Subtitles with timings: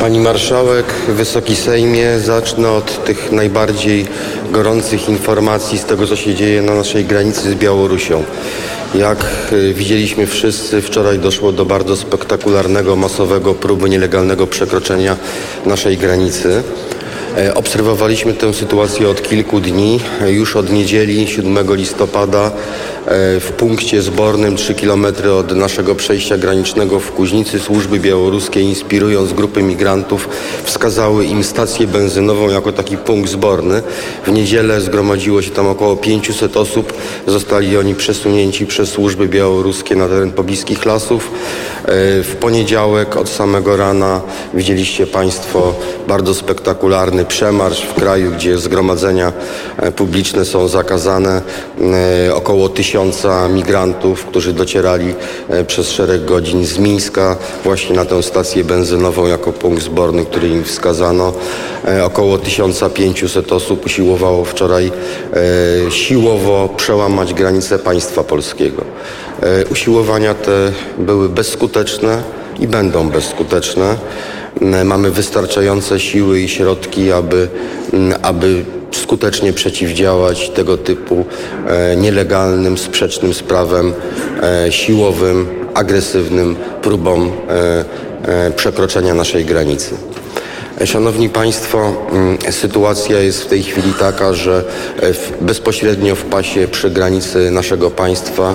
[0.00, 4.06] Pani Marszałek, Wysoki Sejmie, zacznę od tych najbardziej
[4.52, 8.24] gorących informacji z tego, co się dzieje na naszej granicy z Białorusią.
[8.94, 15.16] Jak y, widzieliśmy wszyscy, wczoraj doszło do bardzo spektakularnego, masowego próby nielegalnego przekroczenia
[15.66, 16.62] naszej granicy.
[17.38, 20.00] E, Obserwowaliśmy tę sytuację od kilku dni.
[20.22, 22.50] E, Już od niedzieli 7 listopada e,
[23.40, 25.06] w punkcie zbornym 3 km
[25.38, 30.28] od naszego przejścia granicznego w Kuźnicy służby białoruskie inspirując grupy migrantów
[30.64, 33.82] wskazały im stację benzynową jako taki punkt zborny.
[34.26, 36.92] W niedzielę zgromadziło się tam około 500 osób.
[37.26, 41.30] Zostali oni przesunięci przez służby białoruskie na teren pobliskich lasów.
[42.22, 44.20] W poniedziałek od samego rana
[44.54, 45.74] widzieliście Państwo
[46.08, 49.32] bardzo spektakularny przemarsz w kraju, gdzie zgromadzenia
[49.76, 51.42] e, publiczne są zakazane.
[52.26, 55.14] E, Około tysiąca migrantów, którzy docierali
[55.48, 60.48] e, przez szereg godzin z Mińska właśnie na tę stację benzynową jako punkt zborny, który
[60.48, 61.32] im wskazano.
[62.04, 64.92] Około 1500 osób usiłowało wczoraj
[65.90, 68.84] siłowo przełamać granice państwa polskiego.
[69.70, 72.22] Usiłowania te były bezskuteczne
[72.60, 73.96] i będą bezskuteczne.
[74.60, 77.48] M, Mamy wystarczające siły i środki, aby,
[77.92, 81.24] m, aby skutecznie przeciwdziałać tego typu
[81.66, 83.92] e, nielegalnym, sprzecznym z prawem,
[84.42, 89.94] e, siłowym, agresywnym próbom e, przekroczenia naszej granicy.
[90.84, 94.64] Szanowni Państwo, mm, sytuacja jest w tej chwili taka, że
[95.02, 98.54] e, bezpośrednio w pasie przy granicy naszego państwa,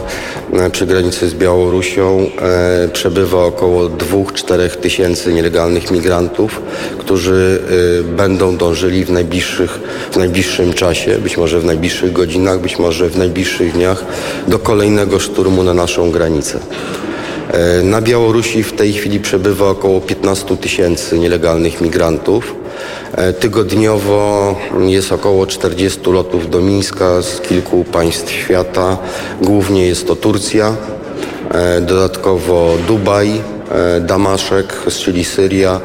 [0.71, 6.61] przy granicy z Białorusią e, przebywa około 2-4 tysięcy nielegalnych migrantów,
[6.99, 7.61] którzy
[7.99, 9.79] e, będą dążyli w, najbliższych,
[10.11, 14.05] w najbliższym czasie, być może w najbliższych godzinach, być może w najbliższych dniach
[14.47, 16.59] do kolejnego szturmu na naszą granicę.
[17.53, 22.55] E, Na Białorusi w tej chwili przebywa około 15 tysięcy nielegalnych migrantów.
[23.13, 24.55] E, Tygodniowo
[24.87, 28.97] jest około 40 lotów do Mińska z kilku państw świata.
[29.41, 30.75] Głównie jest to Turcja,
[31.51, 33.55] e, dodatkowo Dubaj,
[34.01, 35.81] Damaszek, czyli Syria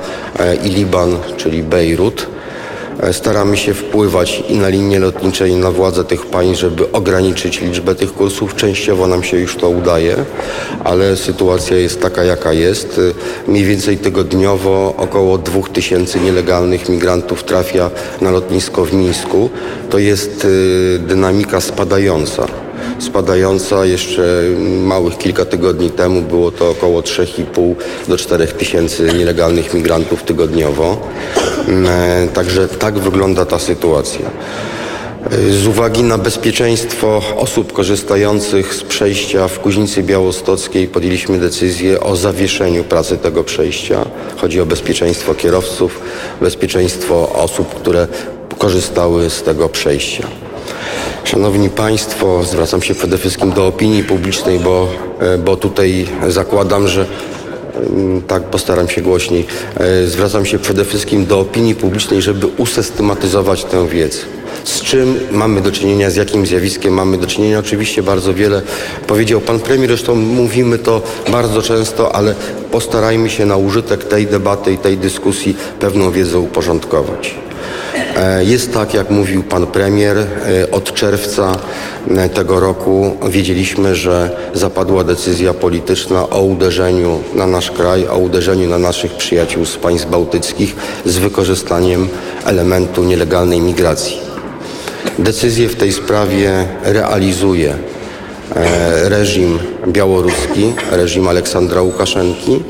[0.65, 2.27] i Liban, czyli Bejrut.
[3.03, 7.61] E, Staramy się wpływać i na linie lotnicze, i na władze tych państw, żeby ograniczyć
[7.61, 8.55] liczbę tych kursów.
[8.55, 10.17] Częściowo nam się już to udaje,
[10.85, 13.01] ale sytuacja jest taka, jaka jest.
[13.47, 17.91] E, Mniej więcej tygodniowo około 2000 nielegalnych migrantów trafia
[18.21, 19.51] na lotnisko w Mińsku.
[19.91, 22.47] To jest e, dynamika spadająca
[22.99, 23.85] spadająca.
[23.85, 24.43] Jeszcze
[24.83, 27.75] małych kilka tygodni temu było to około 3,5
[28.09, 30.97] do 4 tysięcy nielegalnych migrantów tygodniowo.
[31.69, 34.31] E, Także tak wygląda ta sytuacja.
[35.31, 42.17] E, Z uwagi na bezpieczeństwo osób korzystających z przejścia w Kuźnicy Białostockiej podjęliśmy decyzję o
[42.17, 44.05] zawieszeniu pracy tego przejścia.
[44.37, 46.01] Chodzi o bezpieczeństwo kierowców,
[46.41, 48.07] bezpieczeństwo osób, które
[48.59, 50.27] korzystały z tego przejścia.
[51.25, 54.89] Szanowni Państwo, zwracam się przede wszystkim do opinii publicznej, bo,
[55.21, 57.07] e, bo tutaj zakładam, że
[57.91, 59.47] mm, tak postaram się głośniej.
[59.77, 64.19] E, Zwracam się przede wszystkim do opinii publicznej, żeby usystematyzować tę wiedzę.
[64.65, 67.59] Z czym mamy do czynienia, z jakim zjawiskiem mamy do czynienia?
[67.59, 68.63] Oczywiście bardzo wiele
[69.07, 72.35] powiedział pan premier, zresztą mówimy to bardzo często, ale
[72.71, 77.35] postarajmy się na użytek tej debaty i tej dyskusji pewną wiedzę uporządkować.
[78.17, 80.27] E, Jest tak, jak mówił pan premier, e,
[80.71, 81.57] od czerwca
[82.17, 88.69] e, tego roku wiedzieliśmy, że zapadła decyzja polityczna o uderzeniu na nasz kraj, o uderzeniu
[88.69, 92.09] na naszych przyjaciół z państw bałtyckich z wykorzystaniem
[92.45, 94.17] elementu nielegalnej migracji.
[95.19, 97.75] Decyzję w tej sprawie realizuje
[99.05, 99.59] reżim
[99.89, 102.63] białoruski, reżim Aleksandra Łukaszenki,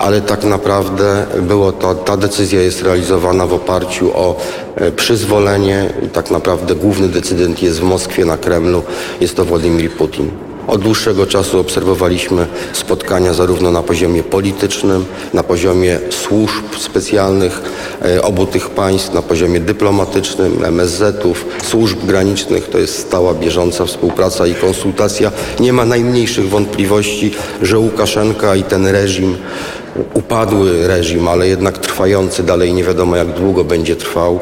[0.00, 4.36] ale tak naprawdę było to, ta decyzja jest realizowana w oparciu o
[4.76, 8.82] e, przyzwolenie tak naprawdę główny decydent jest w Moskwie na Kremlu,
[9.20, 10.30] jest to Władimir Putin.
[10.66, 17.62] Od dłuższego czasu obserwowaliśmy spotkania zarówno na poziomie politycznym, na poziomie służb specjalnych
[18.04, 22.68] e, obu tych państw, na poziomie dyplomatycznym, MSZ-ów, służb granicznych.
[22.68, 25.32] To jest stała, bieżąca współpraca i konsultacja.
[25.60, 29.36] Nie ma najmniejszych wątpliwości, że Łukaszenka i ten reżim
[30.14, 34.40] upadły reżim, ale jednak trwający dalej, nie wiadomo jak długo będzie trwał,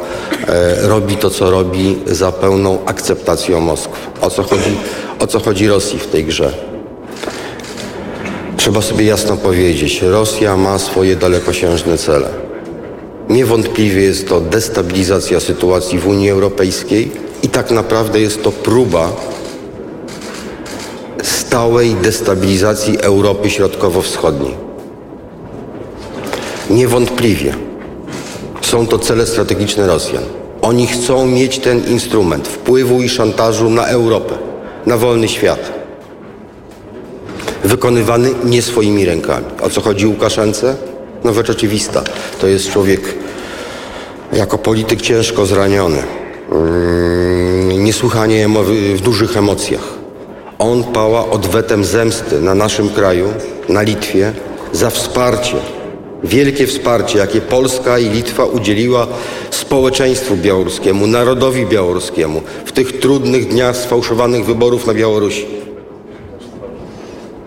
[0.49, 3.99] e, robi to, co robi za pełną akceptacją Moskwy.
[4.21, 4.77] O co chodzi,
[5.19, 6.53] o co chodzi Rosji w tej grze?
[8.57, 12.29] Trzeba sobie jasno powiedzieć, Rosja ma swoje dalekosiężne cele.
[13.29, 17.11] Niewątpliwie jest to destabilizacja sytuacji w Unii Europejskiej
[17.43, 19.13] i tak naprawdę jest to próba
[21.23, 24.68] stałej destabilizacji Europy Środkowo-Wschodniej.
[26.71, 27.55] Niewątpliwie
[28.63, 30.23] Są to cele strategiczne Rosjan.
[30.63, 34.35] Oni chcą mieć ten instrument wpływu i szantażu na Europę,
[34.87, 35.73] na wolny świat.
[37.65, 39.47] Wykonywany nie swoimi rękami.
[39.63, 40.77] O co chodzi Łukaszence?
[41.25, 42.03] No rzecz oczywista.
[42.41, 43.01] To jest człowiek
[44.33, 46.03] jako polityk ciężko zraniony.
[46.53, 48.49] Mm, Niesłychanie
[48.95, 49.99] w dużych emocjach.
[50.59, 53.29] On pała odwetem zemsty na naszym kraju,
[53.69, 54.33] na Litwie,
[54.73, 55.57] za wsparcie,
[56.25, 59.07] wielkie wsparcie, jakie Polska i Litwa udzieliła
[59.51, 65.47] społeczeństwu białoruskiemu, narodowi białoruskiemu w tych trudnych dniach sfałszowanych wyborów na Białorusi.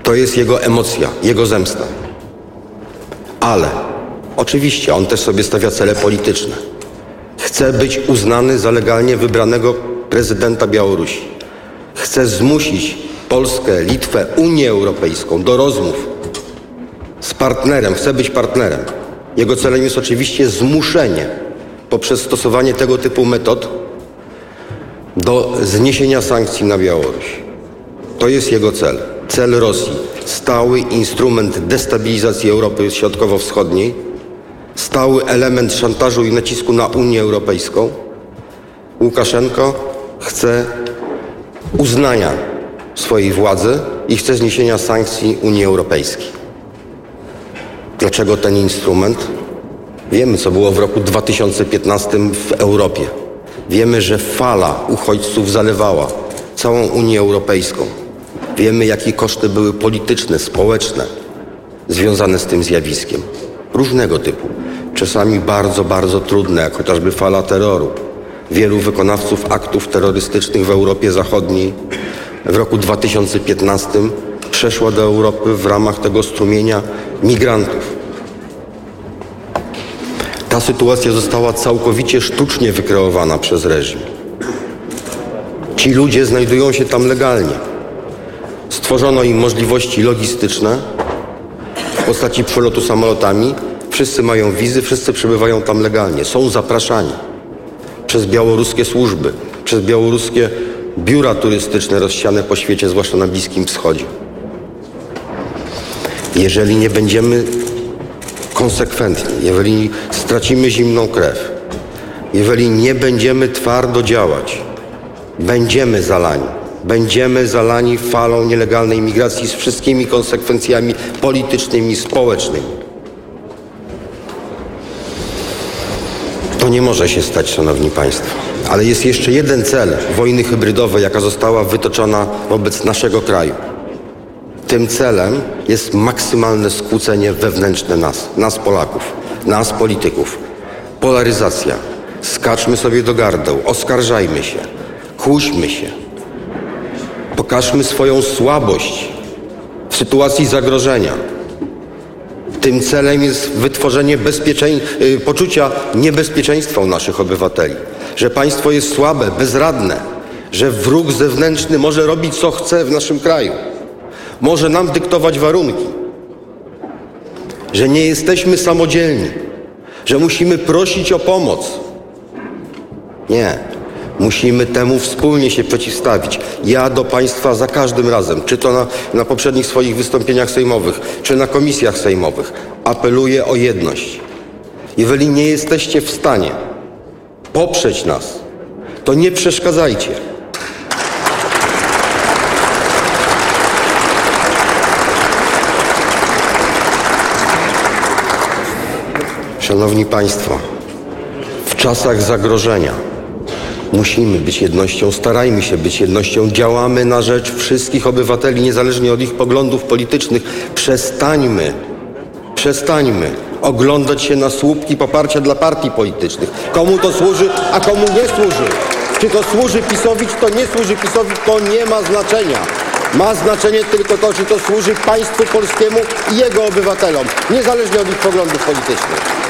[0.03, 1.83] To jest jego emocja, jego zemsta.
[3.39, 3.69] Ale
[4.37, 6.55] oczywiście on też sobie stawia cele polityczne.
[7.37, 9.73] Chce być uznany za legalnie wybranego
[10.09, 11.21] prezydenta Białorusi.
[11.95, 12.97] Chce zmusić
[13.29, 16.07] Polskę, Litwę, Unię Europejską do rozmów
[17.21, 18.79] z partnerem, chce być partnerem.
[19.37, 21.29] Jego celem jest oczywiście zmuszenie
[21.89, 23.69] poprzez stosowanie tego typu metod
[25.17, 27.41] do zniesienia sankcji na Białoruś.
[28.19, 28.97] To jest jego cel.
[29.27, 29.93] Cel Rosji.
[30.25, 33.93] Stały instrument destabilizacji Europy Środkowo-Wschodniej,
[34.75, 37.89] stały element szantażu i nacisku na Unię Europejską.
[38.99, 40.65] Łukaszenko chce
[41.77, 42.31] uznania
[42.95, 46.40] swojej władzy i chce zniesienia sankcji Unii Europejskiej.
[48.01, 49.27] Dlaczego ten instrument?
[50.11, 53.01] Wiemy, co było w roku 2015 w Europie.
[53.69, 56.07] Wiemy, że fala uchodźców zalewała
[56.55, 57.85] całą Unię Europejską.
[58.57, 61.05] Wiemy, jakie koszty były polityczne, społeczne
[61.87, 63.21] związane z tym zjawiskiem.
[63.73, 64.47] Różnego typu.
[64.95, 67.91] Czasami bardzo, bardzo trudne, jak chociażby fala terroru.
[68.51, 71.73] Wielu wykonawców aktów terrorystycznych w Europie Zachodniej
[72.45, 73.89] w roku 2015
[74.61, 76.81] przeszło do Europy w ramach tego strumienia
[77.23, 77.95] migrantów.
[80.49, 83.99] Ta sytuacja została całkowicie sztucznie wykreowana przez reżim.
[85.75, 87.53] Ci ludzie znajdują się tam legalnie.
[88.69, 90.77] Stworzono im możliwości logistyczne
[91.93, 93.55] w postaci przelotu samolotami.
[93.89, 96.25] Wszyscy mają wizy, wszyscy przebywają tam legalnie.
[96.25, 97.11] Są zapraszani
[98.07, 99.33] przez białoruskie służby,
[99.65, 100.49] przez białoruskie
[100.97, 104.05] biura turystyczne rozsiane po świecie, zwłaszcza na Bliskim Wschodzie.
[106.35, 107.43] Jeżeli nie będziemy
[108.53, 111.51] konsekwentni, jeżeli stracimy zimną krew,
[112.33, 114.61] jeżeli nie będziemy twardo działać,
[115.39, 116.61] będziemy zalani.
[116.83, 122.65] Będziemy zalani falą nielegalnej migracji z wszystkimi konsekwencjami politycznymi, społecznymi.
[126.59, 128.27] To nie może się stać, Szanowni Państwo.
[128.69, 133.53] Ale jest jeszcze jeden cel wojny hybrydowej, jaka została wytoczona wobec naszego kraju.
[134.71, 139.13] Tym celem jest maksymalne skłócenie wewnętrzne nas, nas Polaków,
[139.45, 140.37] nas polityków.
[140.99, 141.75] Polaryzacja.
[142.21, 144.59] Skaczmy sobie do gardeł, oskarżajmy się,
[145.17, 145.89] kłóćmy się.
[147.35, 149.09] Pokażmy swoją słabość
[149.89, 151.13] w sytuacji zagrożenia.
[152.61, 154.17] Tym celem jest wytworzenie
[155.01, 157.75] y, poczucia niebezpieczeństwa u naszych obywateli,
[158.15, 159.99] że państwo jest słabe, bezradne,
[160.51, 163.51] że wróg zewnętrzny może robić co chce w naszym kraju,
[164.41, 165.85] może nam dyktować warunki,
[167.73, 169.29] że nie jesteśmy samodzielni,
[170.05, 171.79] że musimy prosić o pomoc.
[173.29, 173.59] Nie.
[174.19, 176.39] Musimy temu wspólnie się przeciwstawić.
[176.63, 181.35] Ja do Państwa za każdym razem, czy to na, na poprzednich swoich wystąpieniach sejmowych, czy
[181.35, 184.19] na komisjach sejmowych, apeluję o jedność.
[184.97, 186.51] Jeżeli nie jesteście w stanie
[187.53, 188.39] poprzeć nas,
[189.03, 190.30] to nie przeszkadzajcie.
[199.71, 200.59] Szanowni Państwo,
[201.65, 202.93] w czasach zagrożenia
[203.93, 209.33] musimy być jednością, starajmy się być jednością, działamy na rzecz wszystkich obywateli, niezależnie od ich
[209.33, 210.43] poglądów politycznych.
[210.75, 211.73] Przestańmy,
[212.55, 216.51] przestańmy oglądać się na słupki poparcia dla partii politycznych.
[216.73, 218.69] Komu to służy, a komu nie służy.
[219.19, 222.59] Czy to służy PiSowi, czy to nie służy PiSowi, to nie ma znaczenia.
[223.13, 225.99] Ma znaczenie tylko to, czy to służy państwu polskiemu
[226.31, 229.40] i jego obywatelom, niezależnie od ich poglądów politycznych.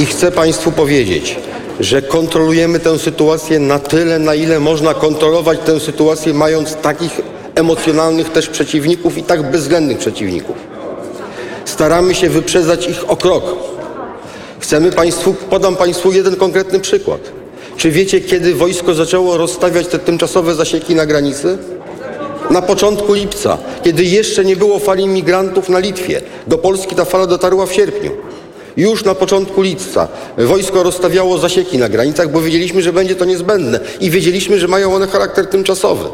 [0.00, 1.36] I chcę Państwu powiedzieć,
[1.80, 7.20] że kontrolujemy tę sytuację na tyle, na ile można kontrolować tę sytuację, mając takich
[7.54, 10.56] emocjonalnych też przeciwników i tak bezwzględnych przeciwników.
[11.64, 13.44] Staramy się wyprzedzać ich o krok.
[14.60, 17.20] Chcemy Państwu, podam Państwu jeden konkretny przykład.
[17.76, 21.58] Czy wiecie, kiedy wojsko zaczęło rozstawiać te tymczasowe zasieki na granicy?
[22.50, 27.26] Na początku lipca, kiedy jeszcze nie było fali migrantów na Litwie, do Polski ta fala
[27.26, 28.10] dotarła w sierpniu.
[28.76, 30.08] Już na początku lipca
[30.38, 34.94] wojsko rozstawiało zasieki na granicach, bo wiedzieliśmy, że będzie to niezbędne i wiedzieliśmy, że mają
[34.94, 36.04] one charakter tymczasowy.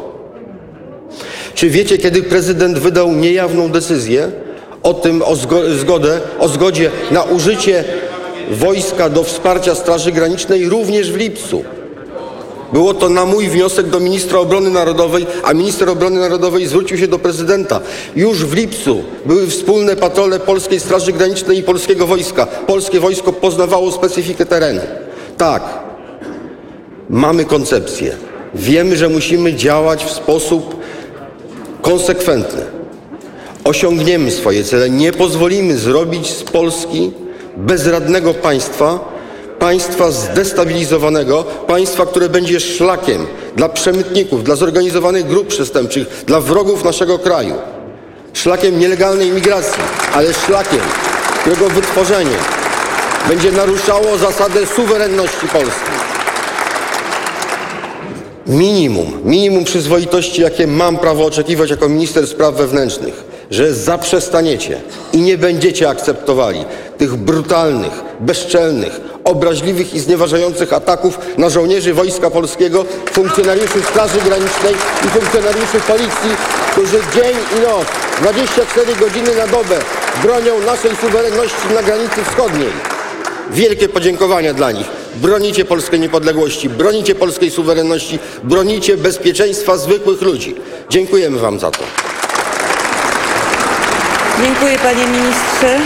[1.55, 4.31] Czy wiecie, kiedy prezydent wydał niejawną decyzję
[4.83, 7.83] o tym, o zgo- zgodę, o zgodzie na użycie
[8.51, 11.63] wojska do wsparcia Straży Granicznej również w lipcu?
[12.73, 17.07] Było to na mój wniosek do ministra obrony narodowej, a minister obrony narodowej zwrócił się
[17.07, 17.79] do prezydenta.
[18.15, 22.45] Już w lipcu były wspólne patrole Polskiej Straży Granicznej i Polskiego Wojska.
[22.45, 24.81] Polskie wojsko poznawało specyfikę terenu.
[25.37, 25.63] Tak,
[27.09, 28.15] mamy koncepcję.
[28.55, 30.75] Wiemy, że musimy działać w sposób
[31.81, 32.61] konsekwentny.
[33.63, 34.89] Osiągniemy swoje cele.
[34.89, 37.11] Nie pozwolimy zrobić z Polski
[37.57, 39.16] bezradnego państwa,
[39.59, 47.19] państwa zdestabilizowanego, państwa, które będzie szlakiem dla przemytników, dla zorganizowanych grup przestępczych, dla wrogów naszego
[47.19, 47.55] kraju.
[48.33, 49.81] Szlakiem nielegalnej migracji,
[50.13, 50.81] ale szlakiem,
[51.41, 52.37] którego wytworzenie
[53.29, 55.91] będzie naruszało zasadę suwerenności Polski.
[58.47, 64.81] Minimum, minimum przyzwoitości, jakie mam prawo oczekiwać jako minister spraw wewnętrznych, że zaprzestaniecie
[65.13, 66.65] i nie będziecie akceptowali
[66.97, 74.73] tych brutalnych, bezczelnych, obraźliwych i znieważających ataków na żołnierzy Wojska Polskiego, funkcjonariuszy Straży Granicznej
[75.05, 76.29] i funkcjonariuszy Policji,
[76.71, 77.87] którzy dzień i noc,
[78.21, 79.79] 24 godziny na dobę
[80.23, 82.69] bronią naszej suwerenności na granicy wschodniej.
[83.51, 84.87] Wielkie podziękowania dla nich.
[85.15, 90.55] Bronicie polskiej niepodległości, bronicie polskiej suwerenności, bronicie bezpieczeństwa zwykłych ludzi.
[90.89, 91.83] Dziękujemy Wam za to.
[94.43, 95.79] Dziękuję panie ministrze.